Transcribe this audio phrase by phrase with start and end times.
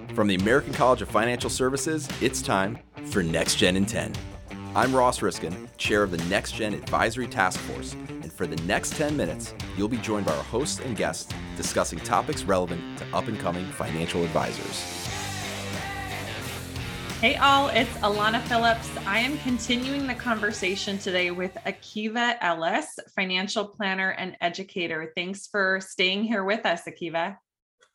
[0.00, 0.14] Mm-hmm.
[0.14, 4.12] From the American College of Financial Services, it's time for Next Gen in 10.
[4.74, 8.92] I'm Ross Riskin, chair of the Next Gen Advisory Task Force, and for the next
[8.94, 13.26] 10 minutes, you'll be joined by our hosts and guests discussing topics relevant to up
[13.26, 14.80] and coming financial advisors.
[17.20, 18.88] Hey, all, it's Alana Phillips.
[19.06, 25.12] I am continuing the conversation today with Akiva Ellis, financial planner and educator.
[25.14, 27.36] Thanks for staying here with us, Akiva.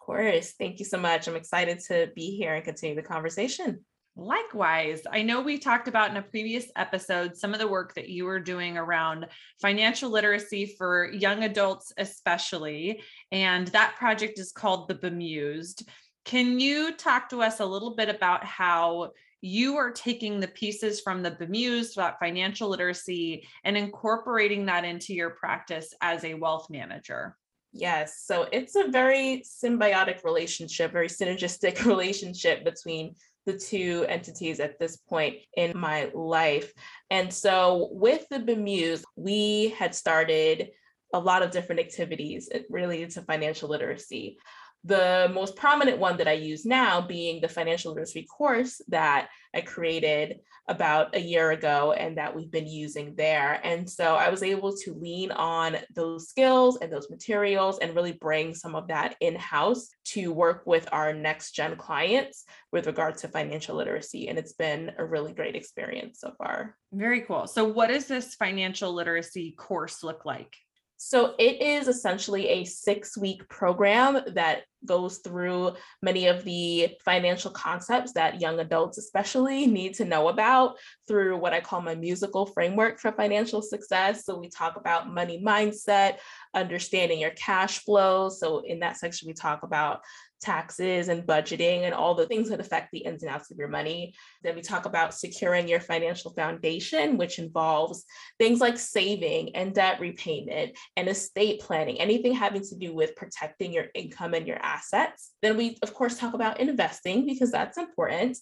[0.05, 0.53] Course.
[0.59, 1.27] Thank you so much.
[1.27, 3.83] I'm excited to be here and continue the conversation.
[4.15, 8.07] Likewise, I know we talked about in a previous episode some of the work that
[8.07, 9.25] you were doing around
[9.59, 13.01] financial literacy for young adults, especially.
[13.31, 15.89] And that project is called The Bemused.
[16.23, 19.11] Can you talk to us a little bit about how
[19.41, 25.15] you are taking the pieces from the bemused about financial literacy and incorporating that into
[25.15, 27.35] your practice as a wealth manager?
[27.77, 28.21] Yes.
[28.25, 34.95] So it's a very symbiotic relationship, very synergistic relationship between the two entities at this
[34.95, 36.71] point in my life.
[37.09, 40.69] And so with the Bemuse, we had started
[41.13, 44.37] a lot of different activities related to financial literacy.
[44.85, 49.61] The most prominent one that I use now being the financial literacy course that I
[49.61, 53.59] created about a year ago and that we've been using there.
[53.63, 58.13] And so I was able to lean on those skills and those materials and really
[58.13, 63.17] bring some of that in house to work with our next gen clients with regard
[63.19, 64.27] to financial literacy.
[64.27, 66.75] And it's been a really great experience so far.
[66.91, 67.47] Very cool.
[67.47, 70.55] So, what does this financial literacy course look like?
[70.97, 77.51] So it is essentially a six week program that goes through many of the financial
[77.51, 82.45] concepts that young adults, especially, need to know about through what I call my musical
[82.45, 84.25] framework for financial success.
[84.25, 86.17] So we talk about money mindset,
[86.53, 88.29] understanding your cash flow.
[88.29, 90.01] So in that section, we talk about
[90.45, 93.67] taxes and budgeting and all the things that affect the ins and outs of your
[93.67, 94.13] money.
[94.43, 98.05] Then we talk about securing your financial foundation, which involves
[98.37, 103.73] things like saving and debt repayment and estate planning, anything having to do with protecting
[103.73, 105.31] your income and your assets.
[105.41, 108.37] Then we, of course, talk about investing because that's important.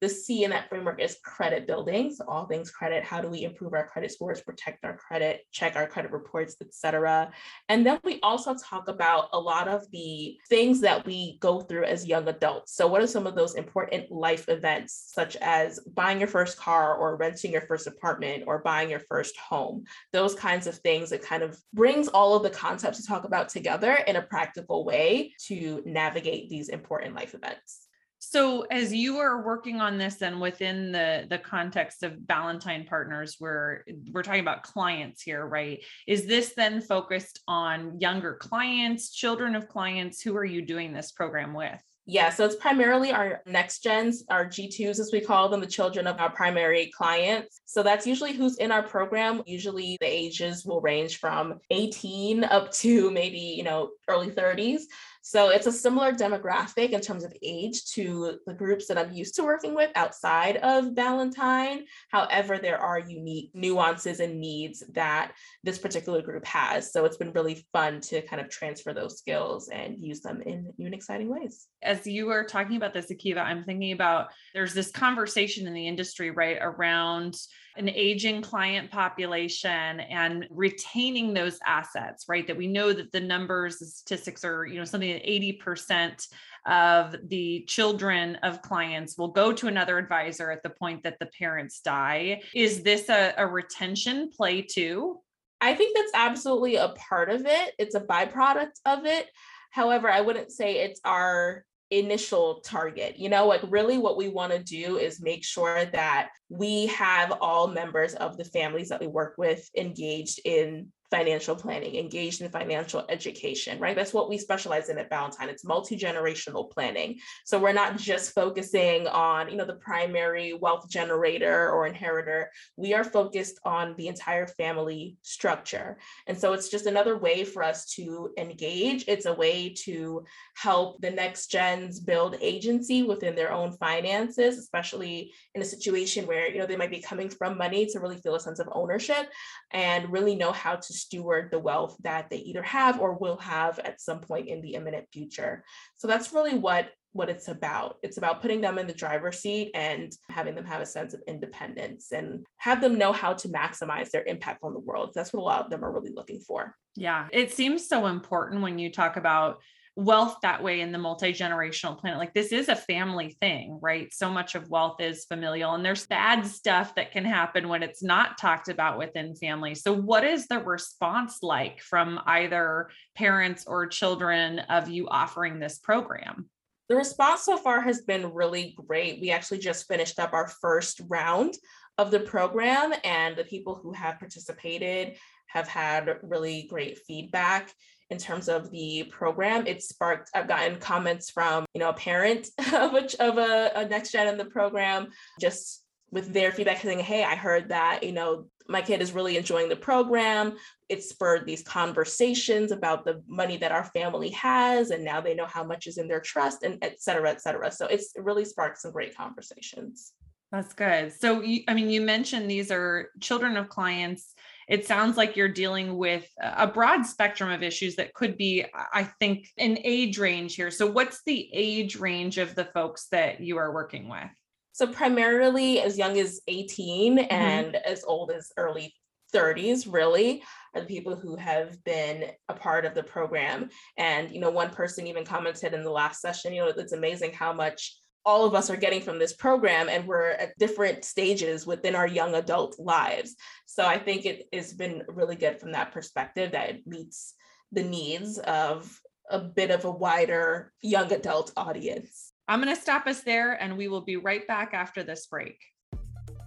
[0.00, 2.12] The C in that framework is credit building.
[2.12, 5.76] So all things credit, how do we improve our credit scores, protect our credit, check
[5.76, 7.32] our credit reports, etc.
[7.68, 11.84] And then we also talk about a lot of the things that we go through
[11.84, 12.74] as young adults.
[12.74, 16.94] So what are some of those important life events, such as buying your first car
[16.94, 19.84] or renting your first apartment or buying your first home?
[20.12, 23.48] Those kinds of things that kind of brings all of the concepts to talk about
[23.48, 27.87] together in a practical way to navigate these important life events.
[28.30, 33.36] So as you are working on this and within the the context of Ballantine partners
[33.38, 35.82] where we're talking about clients here, right?
[36.06, 40.20] Is this then focused on younger clients, children of clients?
[40.20, 41.82] Who are you doing this program with?
[42.10, 46.06] Yeah, so it's primarily our next gens, our G2s, as we call them, the children
[46.06, 47.60] of our primary clients.
[47.66, 49.42] So that's usually who's in our program.
[49.44, 54.84] Usually the ages will range from 18 up to maybe, you know, early 30s.
[55.28, 59.34] So it's a similar demographic in terms of age to the groups that I'm used
[59.34, 61.84] to working with outside of Ballantine.
[62.10, 66.94] However, there are unique nuances and needs that this particular group has.
[66.94, 70.72] So it's been really fun to kind of transfer those skills and use them in
[70.78, 71.66] new and exciting ways.
[71.82, 75.86] As you were talking about this, Akiva, I'm thinking about there's this conversation in the
[75.86, 77.36] industry, right, around
[77.78, 82.46] an aging client population and retaining those assets, right?
[82.46, 86.26] That we know that the numbers, the statistics are, you know, something that 80%
[86.66, 91.26] of the children of clients will go to another advisor at the point that the
[91.38, 92.42] parents die.
[92.54, 95.20] Is this a, a retention play too?
[95.60, 97.74] I think that's absolutely a part of it.
[97.78, 99.28] It's a byproduct of it.
[99.70, 103.18] However, I wouldn't say it's our initial target.
[103.18, 107.32] You know, like really what we want to do is make sure that we have
[107.40, 112.50] all members of the families that we work with engaged in financial planning, engaged in
[112.50, 113.96] financial education, right?
[113.96, 115.48] That's what we specialize in at Ballantine.
[115.48, 117.18] It's multi-generational planning.
[117.44, 122.50] So we're not just focusing on, you know, the primary wealth generator or inheritor.
[122.76, 125.98] We are focused on the entire family structure.
[126.26, 129.04] And so it's just another way for us to engage.
[129.08, 130.24] It's a way to
[130.56, 136.50] help the next gens build agency within their own finances, especially in a situation where,
[136.50, 139.30] you know, they might be coming from money to really feel a sense of ownership
[139.72, 143.78] and really know how to steward the wealth that they either have or will have
[143.80, 145.64] at some point in the imminent future.
[145.96, 147.96] So that's really what what it's about.
[148.02, 151.22] It's about putting them in the driver's seat and having them have a sense of
[151.26, 155.12] independence and have them know how to maximize their impact on the world.
[155.14, 156.76] That's what a lot of them are really looking for.
[156.96, 159.58] Yeah, it seems so important when you talk about
[159.98, 162.20] wealth that way in the multi-generational planet.
[162.20, 164.12] Like this is a family thing right?
[164.14, 168.00] So much of wealth is familial and there's bad stuff that can happen when it's
[168.00, 169.74] not talked about within family.
[169.74, 175.78] So what is the response like from either parents or children of you offering this
[175.78, 176.48] program?
[176.88, 179.20] The response so far has been really great.
[179.20, 181.54] We actually just finished up our first round
[181.98, 185.16] of the program, and the people who have participated
[185.48, 187.72] have had really great feedback
[188.10, 189.66] in terms of the program.
[189.66, 193.88] It sparked, I've gotten comments from, you know, a parent of a, of a, a
[193.88, 195.08] next gen in the program,
[195.40, 199.36] just with their feedback saying, hey, I heard that, you know, my kid is really
[199.36, 200.56] enjoying the program.
[200.88, 205.46] It spurred these conversations about the money that our family has, and now they know
[205.46, 207.70] how much is in their trust, and et cetera, et cetera.
[207.70, 210.12] So it's really sparked some great conversations.
[210.52, 211.12] That's good.
[211.12, 214.34] So, you, I mean, you mentioned these are children of clients.
[214.68, 219.04] It sounds like you're dealing with a broad spectrum of issues that could be, I
[219.18, 220.70] think, an age range here.
[220.70, 224.30] So, what's the age range of the folks that you are working with?
[224.78, 227.32] So primarily as young as 18 mm-hmm.
[227.32, 228.94] and as old as early
[229.34, 230.40] 30s really
[230.72, 234.70] are the people who have been a part of the program and you know one
[234.70, 238.54] person even commented in the last session you know it's amazing how much all of
[238.54, 242.78] us are getting from this program and we're at different stages within our young adult
[242.78, 243.36] lives
[243.66, 247.34] so i think it has been really good from that perspective that it meets
[247.72, 249.00] the needs of
[249.30, 253.76] a bit of a wider young adult audience I'm going to stop us there and
[253.76, 255.58] we will be right back after this break.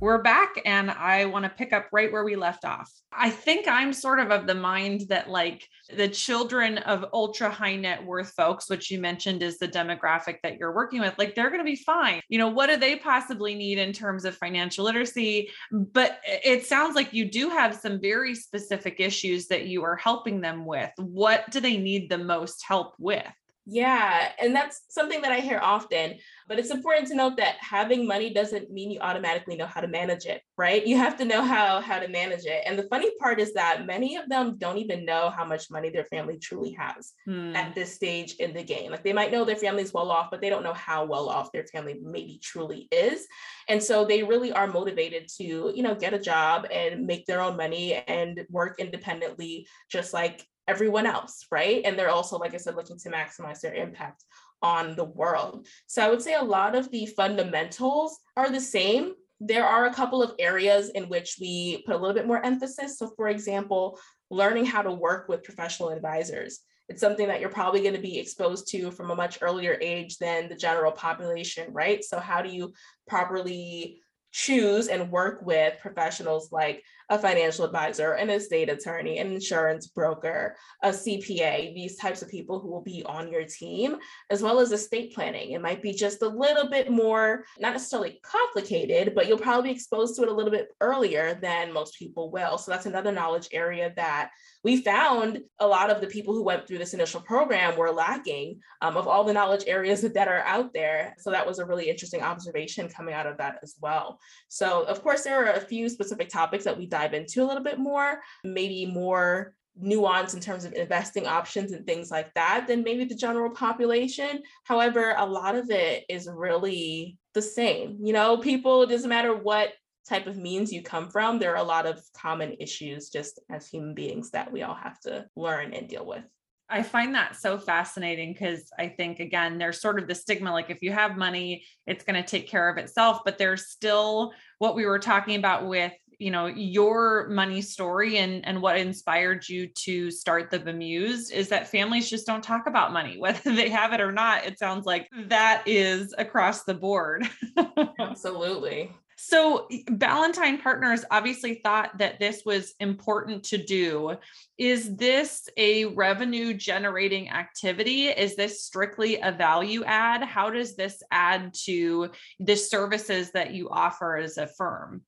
[0.06, 2.92] We're back and I want to pick up right where we left off.
[3.12, 5.68] I think I'm sort of of the mind that like
[5.98, 10.60] the children of ultra high net worth folks, which you mentioned is the demographic that
[10.60, 12.22] you're working with, like they're going to be fine.
[12.30, 15.50] You know, what do they possibly need in terms of financial literacy?
[15.72, 20.40] But it sounds like you do have some very specific issues that you are helping
[20.40, 20.92] them with.
[20.98, 23.26] What do they need the most help with?
[23.68, 26.16] Yeah, and that's something that I hear often.
[26.48, 29.88] But it's important to note that having money doesn't mean you automatically know how to
[29.88, 30.86] manage it, right?
[30.86, 32.62] You have to know how how to manage it.
[32.68, 35.90] And the funny part is that many of them don't even know how much money
[35.90, 37.56] their family truly has hmm.
[37.56, 38.92] at this stage in the game.
[38.92, 41.52] Like they might know their family's well off, but they don't know how well off
[41.52, 43.26] their family maybe truly is.
[43.68, 47.42] And so they really are motivated to, you know, get a job and make their
[47.42, 51.82] own money and work independently just like everyone else, right?
[51.86, 54.24] And they're also, like I said, looking to maximize their impact
[54.62, 55.68] on the world.
[55.88, 59.14] So I would say a lot of the fundamentals are the same.
[59.40, 62.98] There are a couple of areas in which we put a little bit more emphasis.
[62.98, 64.00] So, for example,
[64.32, 66.62] learning how to work with professional advisors.
[66.88, 70.18] It's something that you're probably going to be exposed to from a much earlier age
[70.18, 72.04] than the general population, right?
[72.04, 72.74] So, how do you
[73.08, 74.02] properly
[74.36, 80.58] choose and work with professionals like a financial advisor, an estate attorney, an insurance broker,
[80.84, 83.96] a CPA, these types of people who will be on your team,
[84.30, 85.52] as well as estate planning.
[85.52, 89.76] It might be just a little bit more, not necessarily complicated, but you'll probably be
[89.76, 92.58] exposed to it a little bit earlier than most people will.
[92.58, 94.32] So that's another knowledge area that
[94.66, 98.60] we found a lot of the people who went through this initial program were lacking
[98.82, 101.16] um, of all the knowledge areas that are out there.
[101.20, 104.20] So that was a really interesting observation coming out of that as well.
[104.48, 107.62] So, of course, there are a few specific topics that we dive into a little
[107.62, 112.82] bit more, maybe more nuance in terms of investing options and things like that than
[112.82, 114.42] maybe the general population.
[114.64, 118.00] However, a lot of it is really the same.
[118.02, 119.74] You know, people, it doesn't matter what
[120.08, 123.68] type of means you come from, there are a lot of common issues just as
[123.68, 126.24] human beings that we all have to learn and deal with.
[126.68, 130.72] I find that so fascinating because I think, again, there's sort of the stigma like
[130.72, 133.20] if you have money, it's going to take care of itself.
[133.24, 138.46] But there's still what we were talking about with you know your money story and
[138.46, 142.94] and what inspired you to start the bemused is that families just don't talk about
[142.94, 147.28] money whether they have it or not it sounds like that is across the board
[148.00, 154.18] absolutely so, Ballantine Partners obviously thought that this was important to do.
[154.58, 158.08] Is this a revenue generating activity?
[158.08, 160.24] Is this strictly a value add?
[160.24, 165.02] How does this add to the services that you offer as a firm?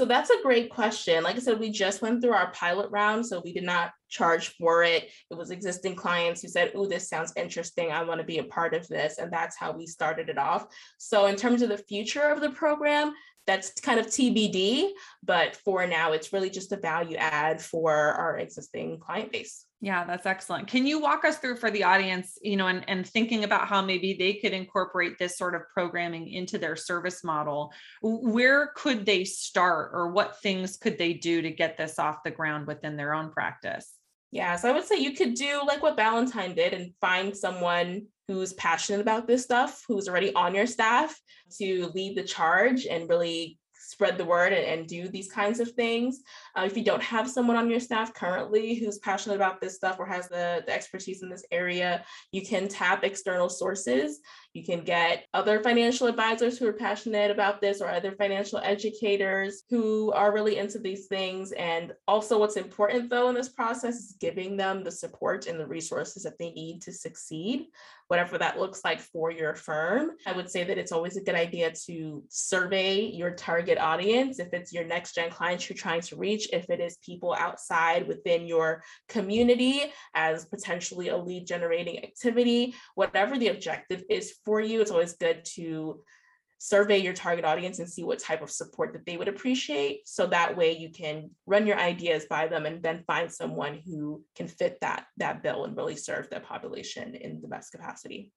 [0.00, 1.22] So that's a great question.
[1.22, 4.56] Like I said, we just went through our pilot round, so we did not charge
[4.56, 5.10] for it.
[5.30, 7.92] It was existing clients who said, Oh, this sounds interesting.
[7.92, 9.18] I want to be a part of this.
[9.18, 10.64] And that's how we started it off.
[10.96, 13.12] So, in terms of the future of the program,
[13.46, 14.88] that's kind of TBD.
[15.22, 19.66] But for now, it's really just a value add for our existing client base.
[19.82, 20.68] Yeah, that's excellent.
[20.68, 23.80] Can you walk us through for the audience, you know, and, and thinking about how
[23.80, 27.72] maybe they could incorporate this sort of programming into their service model?
[28.02, 32.30] Where could they start or what things could they do to get this off the
[32.30, 33.90] ground within their own practice?
[34.32, 38.06] Yeah, so I would say you could do like what Ballantine did and find someone
[38.28, 41.18] who's passionate about this stuff, who's already on your staff
[41.58, 43.58] to lead the charge and really
[43.90, 46.22] spread the word and, and do these kinds of things.
[46.56, 49.96] Uh, if you don't have someone on your staff currently who's passionate about this stuff
[49.98, 54.20] or has the, the expertise in this area, you can tap external sources.
[54.52, 59.62] You can get other financial advisors who are passionate about this or other financial educators
[59.70, 61.52] who are really into these things.
[61.52, 65.66] And also, what's important though in this process is giving them the support and the
[65.66, 67.66] resources that they need to succeed,
[68.08, 70.10] whatever that looks like for your firm.
[70.26, 74.40] I would say that it's always a good idea to survey your target audience.
[74.40, 78.08] If it's your next gen clients you're trying to reach, if it is people outside
[78.08, 84.80] within your community as potentially a lead generating activity, whatever the objective is for you,
[84.80, 86.02] it's always good to
[86.62, 90.06] survey your target audience and see what type of support that they would appreciate.
[90.06, 94.22] So that way you can run your ideas by them and then find someone who
[94.36, 98.30] can fit that, that bill and really serve that population in the best capacity.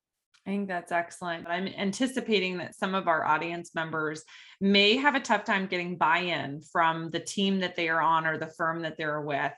[0.47, 1.47] I think that's excellent.
[1.47, 4.23] I'm anticipating that some of our audience members
[4.59, 8.25] may have a tough time getting buy in from the team that they are on
[8.25, 9.53] or the firm that they're with.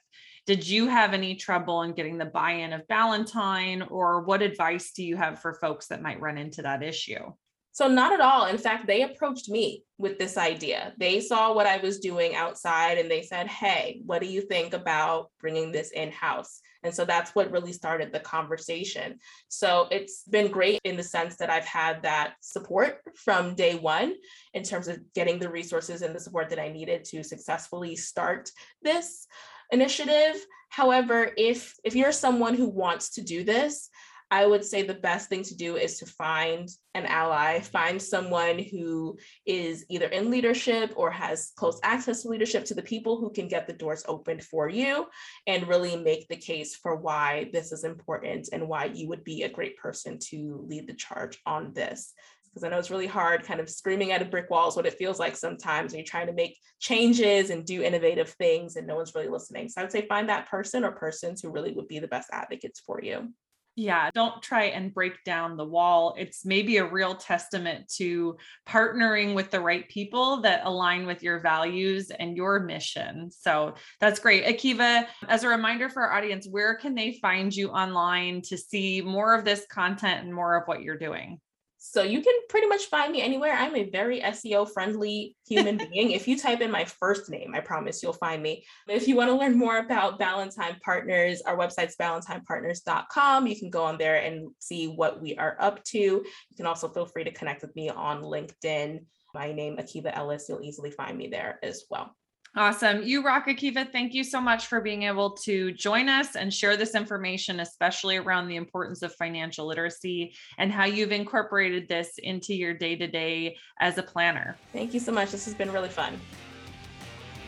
[0.46, 4.92] Did you have any trouble in getting the buy in of Ballantine, or what advice
[4.92, 7.32] do you have for folks that might run into that issue?
[7.72, 8.46] So, not at all.
[8.46, 10.94] In fact, they approached me with this idea.
[10.98, 14.74] They saw what I was doing outside and they said, Hey, what do you think
[14.74, 16.62] about bringing this in house?
[16.84, 19.18] And so that's what really started the conversation.
[19.50, 24.14] So it's been great in the sense that I've had that support from day one
[24.54, 28.52] in terms of getting the resources and the support that I needed to successfully start
[28.84, 29.28] this
[29.72, 30.46] initiative.
[30.70, 33.90] However, if if you're someone who wants to do this,
[34.32, 38.58] I would say the best thing to do is to find an ally, find someone
[38.58, 43.30] who is either in leadership or has close access to leadership to the people who
[43.30, 45.06] can get the doors opened for you
[45.46, 49.44] and really make the case for why this is important and why you would be
[49.44, 52.14] a great person to lead the charge on this
[52.56, 54.86] because I know it's really hard kind of screaming at a brick wall is what
[54.86, 58.88] it feels like sometimes when you're trying to make changes and do innovative things and
[58.88, 59.68] no one's really listening.
[59.68, 62.30] So I would say find that person or persons who really would be the best
[62.32, 63.34] advocates for you.
[63.76, 66.16] Yeah, don't try and break down the wall.
[66.18, 71.42] It's maybe a real testament to partnering with the right people that align with your
[71.42, 73.32] values and your mission.
[73.32, 74.46] So that's great.
[74.46, 79.02] Akiva, as a reminder for our audience, where can they find you online to see
[79.02, 81.42] more of this content and more of what you're doing?
[81.88, 83.54] So you can pretty much find me anywhere.
[83.54, 86.12] I'm a very SEO friendly human being.
[86.12, 88.66] If you type in my first name, I promise you'll find me.
[88.90, 93.46] If you want to learn more about Ballantine Partners, our website's ballantinepartners.com.
[93.48, 95.98] You can go on there and see what we are up to.
[96.00, 96.26] You
[96.58, 99.06] can also feel free to connect with me on LinkedIn.
[99.36, 100.50] My name, Akiva Ellis.
[100.50, 102.16] You'll easily find me there as well.
[102.58, 103.04] Awesome.
[103.04, 103.92] You rock, Akiva.
[103.92, 108.16] Thank you so much for being able to join us and share this information, especially
[108.16, 113.08] around the importance of financial literacy and how you've incorporated this into your day to
[113.08, 114.56] day as a planner.
[114.72, 115.32] Thank you so much.
[115.32, 116.18] This has been really fun.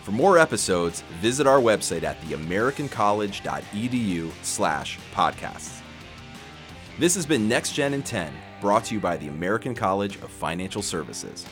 [0.04, 5.80] For more episodes, visit our website at theamericancollege.edu slash podcasts.
[7.00, 10.30] This has been Next Gen in 10, brought to you by the American College of
[10.32, 11.46] Financial Services.